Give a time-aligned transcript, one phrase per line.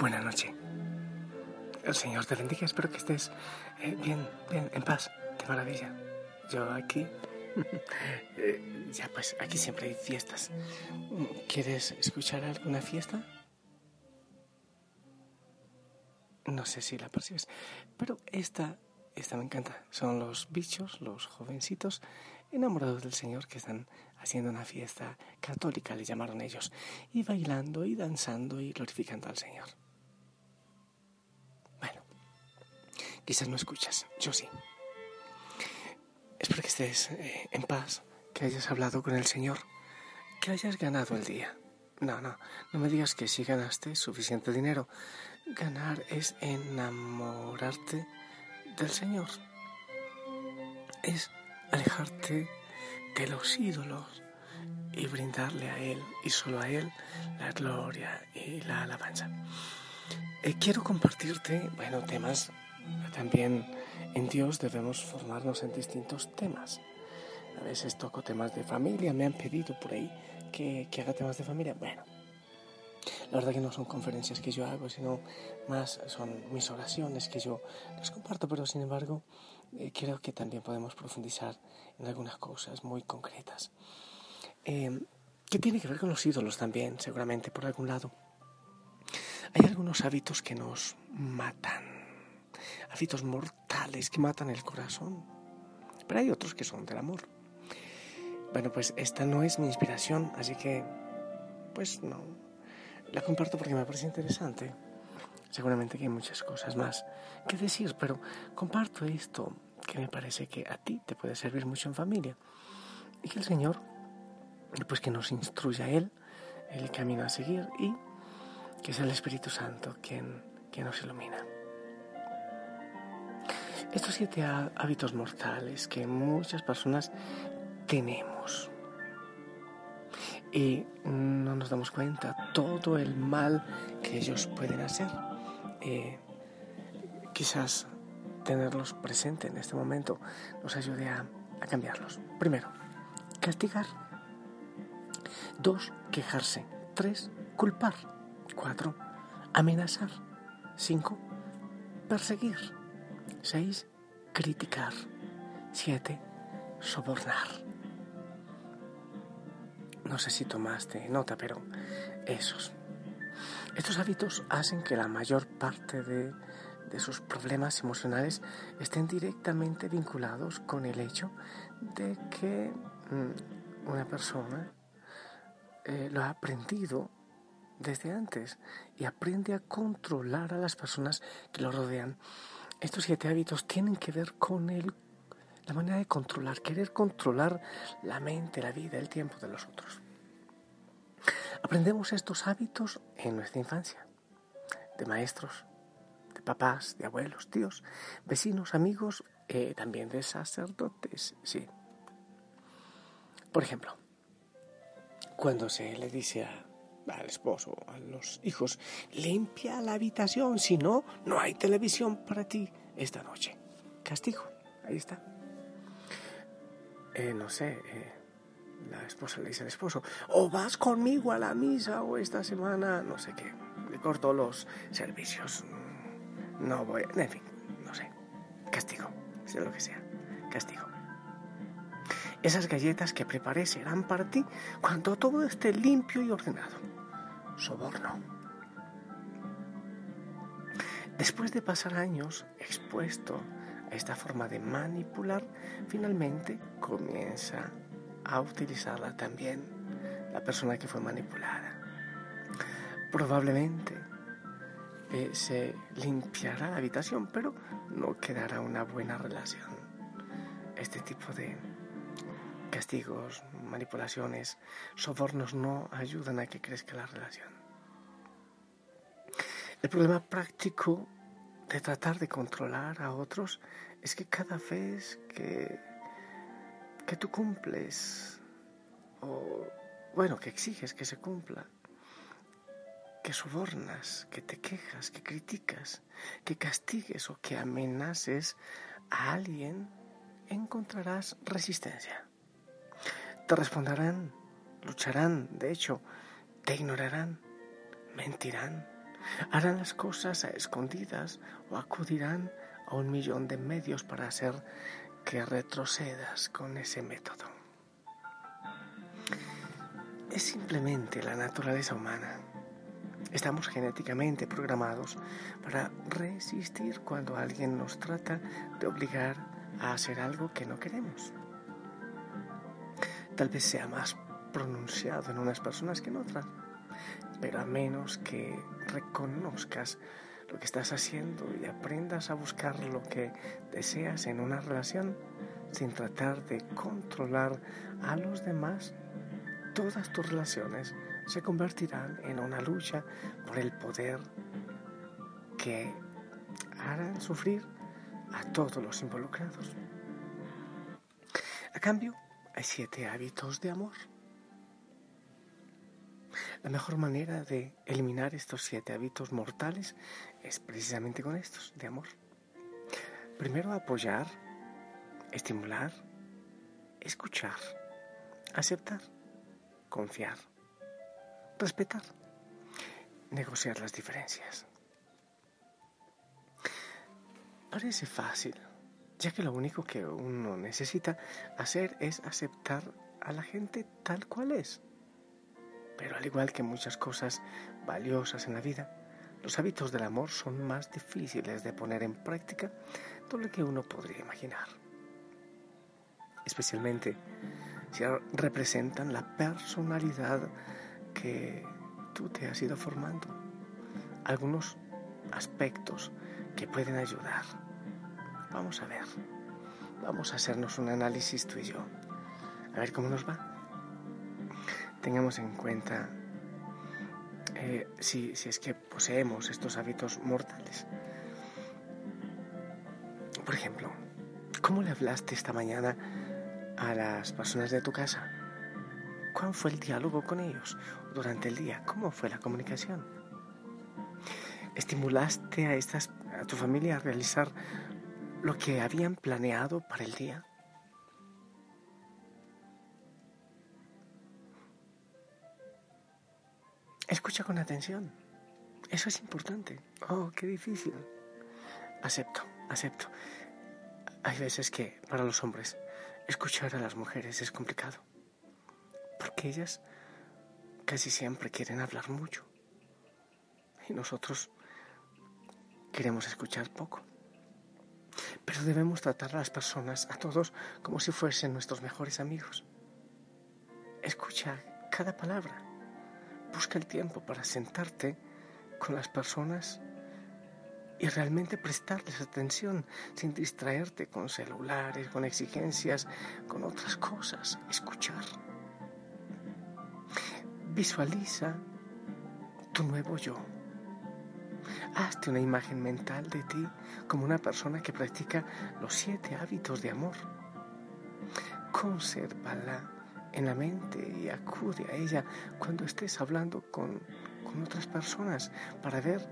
[0.00, 0.50] Buenas noches.
[1.84, 2.64] El Señor te bendiga.
[2.64, 3.30] Espero que estés
[3.82, 5.10] eh, bien, bien, en paz.
[5.38, 5.94] De maravilla.
[6.50, 7.06] Yo aquí.
[8.38, 10.50] eh, ya, pues aquí siempre hay fiestas.
[11.46, 13.26] ¿Quieres escuchar alguna fiesta?
[16.46, 17.46] No sé si la percibes.
[17.98, 18.78] Pero esta,
[19.16, 19.84] esta me encanta.
[19.90, 22.00] Son los bichos, los jovencitos
[22.52, 23.86] enamorados del Señor que están
[24.16, 26.72] haciendo una fiesta católica, le llamaron ellos,
[27.12, 29.68] y bailando y danzando y glorificando al Señor.
[33.30, 34.48] Quizás no escuchas, yo sí.
[36.40, 38.02] Espero que estés eh, en paz,
[38.34, 39.56] que hayas hablado con el Señor,
[40.40, 41.56] que hayas ganado el día.
[42.00, 42.36] No, no,
[42.72, 44.88] no me digas que si ganaste suficiente dinero.
[45.46, 48.04] Ganar es enamorarte
[48.76, 49.28] del Señor.
[51.04, 51.30] Es
[51.70, 52.50] alejarte
[53.14, 54.24] de los ídolos
[54.92, 56.92] y brindarle a Él y solo a Él
[57.38, 59.30] la gloria y la alabanza.
[60.42, 62.50] Eh, quiero compartirte, bueno, temas
[63.14, 63.66] también
[64.14, 66.80] en Dios debemos formarnos en distintos temas.
[67.60, 70.10] A veces toco temas de familia, me han pedido por ahí
[70.52, 71.74] que, que haga temas de familia.
[71.74, 72.02] Bueno,
[73.30, 75.20] la verdad que no son conferencias que yo hago, sino
[75.68, 77.60] más son mis oraciones que yo
[77.98, 79.22] les comparto, pero sin embargo
[79.78, 81.56] eh, creo que también podemos profundizar
[81.98, 83.70] en algunas cosas muy concretas.
[84.64, 85.00] Eh,
[85.58, 88.12] tiene que ver con los ídolos también, seguramente, por algún lado.
[89.54, 91.84] Hay algunos hábitos que nos matan,
[92.90, 95.24] hábitos mortales que matan el corazón,
[96.06, 97.28] pero hay otros que son del amor.
[98.52, 100.84] Bueno, pues esta no es mi inspiración, así que,
[101.74, 102.24] pues no,
[103.12, 104.72] la comparto porque me parece interesante.
[105.50, 107.04] Seguramente que hay muchas cosas más
[107.48, 108.20] que decir, pero
[108.54, 109.56] comparto esto
[109.86, 112.36] que me parece que a ti te puede servir mucho en familia.
[113.22, 113.80] Y que el Señor,
[114.88, 116.12] pues que nos instruya a Él
[116.70, 117.92] el camino a seguir y
[118.82, 121.44] que sea el Espíritu Santo quien, quien nos ilumina.
[123.92, 127.10] Estos siete hábitos mortales que muchas personas
[127.86, 128.70] tenemos
[130.52, 133.64] y no nos damos cuenta todo el mal
[134.02, 135.08] que ellos pueden hacer.
[137.32, 137.88] Quizás
[138.44, 140.20] tenerlos presente en este momento
[140.62, 141.26] nos ayude a
[141.68, 142.20] cambiarlos.
[142.38, 142.68] Primero,
[143.40, 143.86] castigar.
[145.58, 146.64] Dos, quejarse.
[146.94, 147.94] Tres, culpar.
[148.54, 148.94] Cuatro,
[149.52, 150.10] amenazar.
[150.76, 151.18] Cinco,
[152.08, 152.79] perseguir.
[153.42, 153.86] Seis,
[154.32, 154.92] criticar.
[155.72, 156.18] Siete,
[156.80, 157.48] sobornar.
[160.04, 161.62] No sé si tomaste nota, pero
[162.26, 162.72] esos.
[163.76, 166.32] Estos hábitos hacen que la mayor parte de,
[166.90, 168.42] de sus problemas emocionales
[168.78, 171.30] estén directamente vinculados con el hecho
[171.80, 172.70] de que
[173.10, 174.72] mm, una persona
[175.84, 177.10] eh, lo ha aprendido
[177.78, 178.58] desde antes
[178.98, 181.22] y aprende a controlar a las personas
[181.52, 182.18] que lo rodean.
[182.80, 184.94] Estos siete hábitos tienen que ver con el,
[185.66, 187.60] la manera de controlar, querer controlar
[188.02, 190.00] la mente, la vida, el tiempo de los otros.
[191.62, 194.06] Aprendemos estos hábitos en nuestra infancia,
[194.98, 195.66] de maestros,
[196.34, 197.84] de papás, de abuelos, tíos,
[198.24, 201.66] vecinos, amigos, eh, también de sacerdotes, sí.
[203.52, 203.96] Por ejemplo,
[205.36, 206.64] cuando se le dice a,
[207.08, 208.78] al esposo, a los hijos,
[209.12, 213.56] limpia la habitación, si no, no hay televisión para ti esta noche.
[214.02, 214.42] Castigo,
[214.84, 215.18] ahí está.
[217.14, 218.12] Eh, no sé, eh,
[218.90, 223.02] la esposa le dice al esposo, o vas conmigo a la misa o esta semana,
[223.02, 223.52] no sé qué,
[224.00, 225.64] corto los servicios.
[226.60, 227.42] No voy, en fin,
[227.84, 228.10] no sé.
[228.70, 229.10] Castigo,
[229.44, 230.00] sea lo que sea.
[230.50, 230.86] Castigo.
[232.42, 234.44] Esas galletas que preparé serán para ti
[234.80, 236.76] cuando todo esté limpio y ordenado.
[237.56, 238.39] Soborno.
[241.20, 243.42] Después de pasar años expuesto
[243.92, 245.46] a esta forma de manipular,
[245.86, 247.70] finalmente comienza
[248.24, 249.62] a utilizarla también
[250.32, 251.78] la persona que fue manipulada.
[253.12, 253.94] Probablemente
[255.12, 257.54] eh, se limpiará la habitación, pero
[257.90, 259.76] no quedará una buena relación.
[260.74, 261.54] Este tipo de
[262.70, 264.56] castigos, manipulaciones,
[264.94, 267.59] sobornos no ayudan a que crezca la relación.
[269.82, 271.08] El problema práctico
[271.66, 273.60] de tratar de controlar a otros
[274.02, 275.80] es que cada vez que,
[277.06, 278.42] que tú cumples,
[279.22, 279.66] o
[280.14, 281.66] bueno, que exiges que se cumpla,
[283.24, 286.02] que sobornas, que te quejas, que criticas,
[286.44, 288.56] que castigues o que amenaces
[289.10, 289.88] a alguien,
[290.48, 292.26] encontrarás resistencia.
[293.48, 294.30] Te responderán,
[294.82, 296.02] lucharán, de hecho,
[296.64, 297.40] te ignorarán,
[298.14, 298.99] mentirán,
[299.50, 301.40] harán las cosas a escondidas
[301.70, 302.50] o acudirán
[302.86, 304.54] a un millón de medios para hacer
[305.24, 307.44] que retrocedas con ese método.
[310.30, 312.40] Es simplemente la naturaleza humana
[313.32, 315.16] Estamos genéticamente programados
[315.62, 318.40] para resistir cuando alguien nos trata
[318.80, 319.36] de obligar
[319.80, 321.32] a hacer algo que no queremos.
[323.36, 324.16] Tal vez sea más
[324.52, 326.44] pronunciado en unas personas que en otras,
[327.40, 328.58] pero a menos que
[328.88, 329.98] reconozcas
[330.50, 333.32] lo que estás haciendo y aprendas a buscar lo que
[333.72, 335.16] deseas en una relación
[335.70, 337.60] sin tratar de controlar
[338.02, 338.94] a los demás,
[339.74, 340.94] todas tus relaciones
[341.26, 343.04] se convertirán en una lucha
[343.46, 344.18] por el poder
[345.56, 345.92] que
[346.78, 347.62] harán sufrir
[348.32, 349.76] a todos los involucrados.
[351.72, 352.14] A cambio,
[352.54, 353.92] hay siete hábitos de amor.
[356.62, 359.96] La mejor manera de eliminar estos siete hábitos mortales
[360.42, 362.06] es precisamente con estos, de amor.
[363.38, 364.26] Primero, apoyar,
[365.32, 365.90] estimular,
[367.00, 367.56] escuchar,
[368.54, 369.00] aceptar,
[369.88, 370.36] confiar,
[371.58, 372.02] respetar,
[373.30, 374.66] negociar las diferencias.
[377.70, 378.54] Parece fácil,
[379.18, 381.16] ya que lo único que uno necesita
[381.56, 382.82] hacer es aceptar
[383.22, 384.82] a la gente tal cual es.
[386.00, 387.42] Pero al igual que muchas cosas
[387.86, 388.90] valiosas en la vida,
[389.42, 392.72] los hábitos del amor son más difíciles de poner en práctica
[393.30, 394.66] de lo que uno podría imaginar.
[396.46, 397.16] Especialmente
[397.92, 400.48] si representan la personalidad
[401.12, 401.66] que
[402.14, 403.28] tú te has ido formando,
[404.24, 404.78] algunos
[405.32, 406.12] aspectos
[406.56, 407.42] que pueden ayudar.
[408.52, 409.04] Vamos a ver,
[410.02, 411.84] vamos a hacernos un análisis tú y yo,
[412.74, 413.49] a ver cómo nos va.
[415.00, 416.10] Tengamos en cuenta
[417.54, 420.86] eh, si, si es que poseemos estos hábitos mortales.
[423.44, 423.90] Por ejemplo,
[424.60, 425.96] ¿cómo le hablaste esta mañana
[426.76, 428.30] a las personas de tu casa?
[429.34, 430.76] ¿Cuál fue el diálogo con ellos
[431.14, 431.82] durante el día?
[431.84, 433.04] ¿Cómo fue la comunicación?
[434.74, 436.10] ¿Estimulaste a, estas,
[436.40, 437.50] a tu familia a realizar
[438.42, 440.44] lo que habían planeado para el día?
[447.30, 448.12] Escucha con atención.
[448.90, 449.78] Eso es importante.
[450.08, 450.92] Oh, qué difícil.
[452.02, 453.06] Acepto, acepto.
[454.24, 455.76] Hay veces que para los hombres
[456.26, 457.98] escuchar a las mujeres es complicado
[459.20, 459.80] porque ellas
[460.84, 462.44] casi siempre quieren hablar mucho
[463.88, 464.50] y nosotros
[465.92, 467.00] queremos escuchar poco.
[468.44, 472.64] Pero debemos tratar a las personas, a todos, como si fuesen nuestros mejores amigos.
[474.02, 474.58] Escucha
[474.90, 475.69] cada palabra.
[476.52, 478.16] Busca el tiempo para sentarte
[478.78, 479.80] con las personas
[480.98, 486.06] y realmente prestarles atención sin distraerte con celulares, con exigencias,
[486.46, 487.58] con otras cosas.
[487.70, 488.24] Escuchar.
[490.74, 491.56] Visualiza
[492.72, 493.36] tu nuevo yo.
[494.94, 496.68] Hazte una imagen mental de ti
[497.08, 498.44] como una persona que practica
[498.80, 500.14] los siete hábitos de amor.
[501.72, 502.99] Consérvala
[503.32, 505.24] en la mente y acude a ella
[505.58, 507.00] cuando estés hablando con,
[507.44, 508.50] con otras personas
[508.82, 509.28] para ver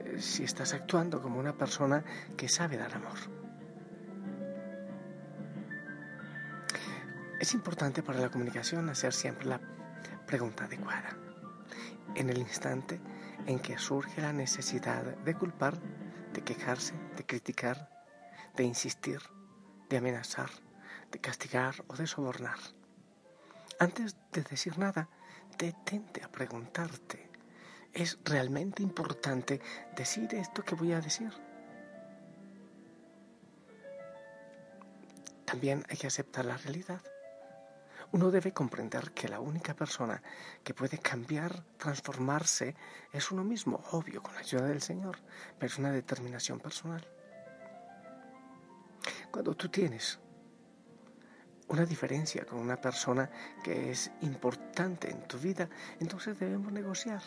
[0.00, 2.04] eh, si estás actuando como una persona
[2.36, 3.18] que sabe dar amor.
[7.40, 9.60] Es importante para la comunicación hacer siempre la
[10.26, 11.16] pregunta adecuada.
[12.14, 13.00] En el instante
[13.46, 15.78] en que surge la necesidad de culpar,
[16.32, 17.90] de quejarse, de criticar,
[18.56, 19.20] de insistir,
[19.88, 20.50] de amenazar,
[21.12, 22.58] de castigar o de sobornar.
[23.80, 25.08] Antes de decir nada,
[25.56, 27.30] detente a preguntarte,
[27.92, 29.60] es realmente importante
[29.96, 31.32] decir esto que voy a decir.
[35.44, 37.00] También hay que aceptar la realidad.
[38.10, 40.22] Uno debe comprender que la única persona
[40.64, 42.74] que puede cambiar, transformarse,
[43.12, 45.18] es uno mismo, obvio, con la ayuda del Señor,
[45.56, 47.06] pero es una determinación personal.
[49.30, 50.18] Cuando tú tienes
[51.68, 53.30] una diferencia con una persona
[53.62, 55.68] que es importante en tu vida,
[56.00, 57.22] entonces debemos negociar.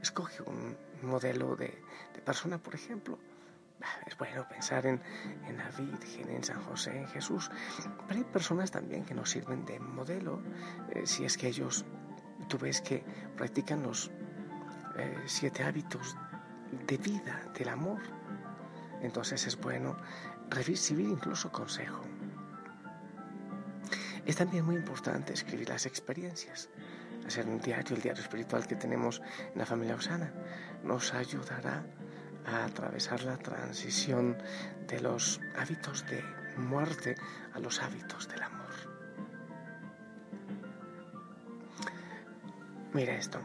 [0.00, 1.82] Escoge un modelo de,
[2.24, 3.18] persona, por ejemplo.
[4.06, 5.00] Es bueno pensar en,
[5.46, 7.50] en, la Virgen, en San José, en Jesús,
[8.08, 10.42] pero hay personas también que nos sirven de modelo,
[10.92, 11.84] eh, si es que ellos,
[12.48, 13.04] tú ves que
[13.36, 14.10] practican los
[14.96, 16.16] eh, siete hábitos
[16.86, 18.00] de vida, del amor.
[19.02, 19.96] Entonces es bueno
[20.48, 22.02] recibir incluso consejo.
[24.26, 26.68] Es también muy importante escribir las experiencias.
[27.24, 30.32] Hacer un diario, el diario espiritual que tenemos en la familia Osana,
[30.82, 31.86] nos ayudará
[32.44, 34.36] a atravesar la transición
[34.88, 36.22] de los hábitos de
[36.56, 37.14] muerte
[37.54, 38.66] a los hábitos del amor.
[42.92, 43.40] Mira esto,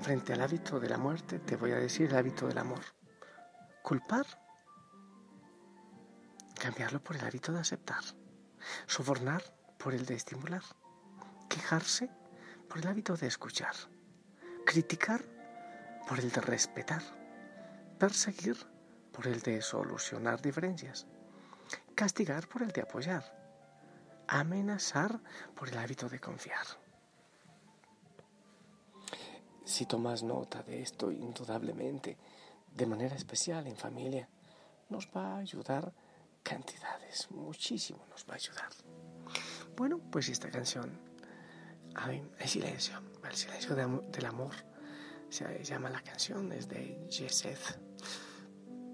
[0.00, 2.80] frente al hábito de la muerte te voy a decir el hábito del amor.
[3.82, 4.26] Culpar,
[6.60, 8.02] cambiarlo por el hábito de aceptar.
[8.86, 9.42] Sobornar,
[9.78, 10.62] por el de estimular,
[11.48, 12.10] quejarse
[12.68, 13.74] por el hábito de escuchar,
[14.66, 15.24] criticar
[16.06, 17.02] por el de respetar,
[17.98, 18.56] perseguir
[19.12, 21.06] por el de solucionar diferencias,
[21.94, 23.24] castigar por el de apoyar,
[24.26, 25.20] amenazar
[25.54, 26.66] por el hábito de confiar.
[29.64, 32.16] Si tomas nota de esto, indudablemente,
[32.74, 34.28] de manera especial en familia,
[34.88, 35.92] nos va a ayudar
[36.42, 38.70] cantidades, muchísimo nos va a ayudar.
[39.78, 40.90] Bueno, pues esta canción,
[41.94, 44.52] hay, silencio, el silencio del amor,
[45.28, 47.78] se llama la canción, es de Yeseth.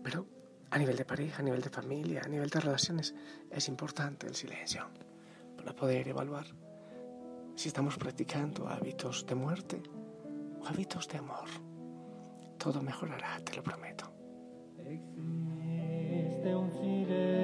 [0.03, 0.27] Pero
[0.69, 3.15] a nivel de pareja, a nivel de familia, a nivel de relaciones,
[3.51, 4.87] es importante el silencio
[5.57, 6.49] para poder evaluar
[7.55, 9.83] si estamos practicando hábitos de muerte
[10.61, 11.49] o hábitos de amor.
[12.59, 14.13] Todo mejorará, te lo prometo.
[14.87, 17.44] Existe un silencio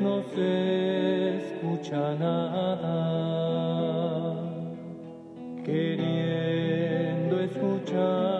[0.00, 2.94] no sé escucha nada,
[5.64, 8.33] queriendo escuchar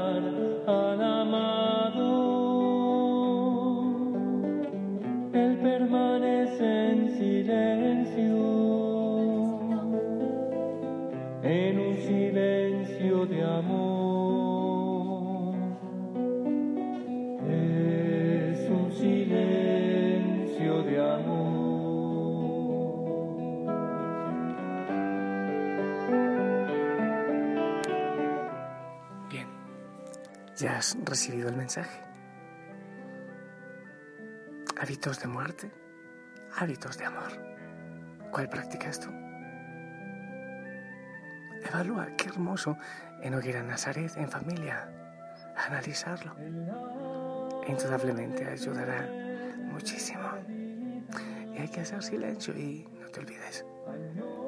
[30.64, 32.00] ya has recibido el mensaje.
[34.80, 35.70] Hábitos de muerte,
[36.56, 37.32] hábitos de amor.
[38.30, 39.10] ¿Cuál practicas tú?
[41.68, 42.78] Evalúa, qué hermoso
[43.20, 44.88] en oír a Nazaret en familia,
[45.66, 46.34] analizarlo.
[47.68, 49.06] Indudablemente ayudará
[49.70, 50.30] muchísimo.
[51.54, 53.66] Y hay que hacer silencio y no te olvides.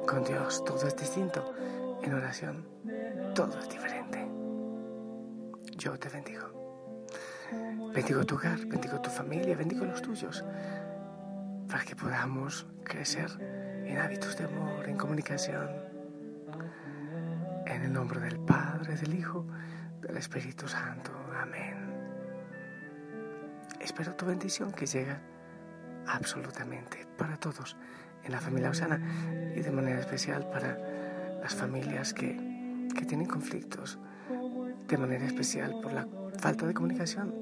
[0.07, 1.53] Con Dios todo es distinto.
[2.01, 2.67] En oración
[3.35, 4.36] todo es diferente
[5.77, 6.47] yo te bendigo.
[7.93, 10.43] Bendigo tu hogar, bendigo tu familia, bendigo los tuyos,
[11.69, 13.29] para que podamos crecer
[13.85, 15.69] en hábitos de amor, en comunicación.
[17.65, 19.45] En el nombre del Padre, del Hijo,
[20.01, 21.11] del Espíritu Santo.
[21.39, 21.75] Amén.
[23.79, 25.21] Espero tu bendición que llega
[26.07, 27.77] absolutamente para todos
[28.23, 28.99] en la familia Osana
[29.55, 30.77] y de manera especial para
[31.41, 33.99] las familias que, que tienen conflictos
[34.87, 36.07] de manera especial por la
[36.39, 37.33] falta de comunicación.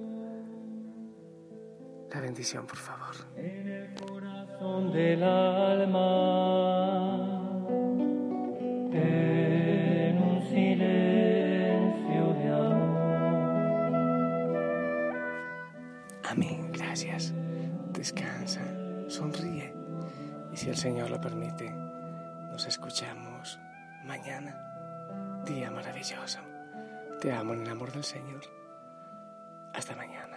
[2.11, 3.15] La bendición, por favor.
[3.35, 6.07] En el corazón del alma,
[8.93, 13.95] en un silencio de amor.
[16.29, 17.33] Amén, gracias.
[17.91, 18.61] Descansa,
[19.07, 19.73] sonríe.
[20.53, 23.59] Y si el Señor lo permite, nos escuchamos
[24.05, 24.55] mañana.
[25.45, 26.54] Día maravilloso.
[27.25, 28.41] Te amo en el amor del Señor.
[29.74, 30.35] Hasta mañana.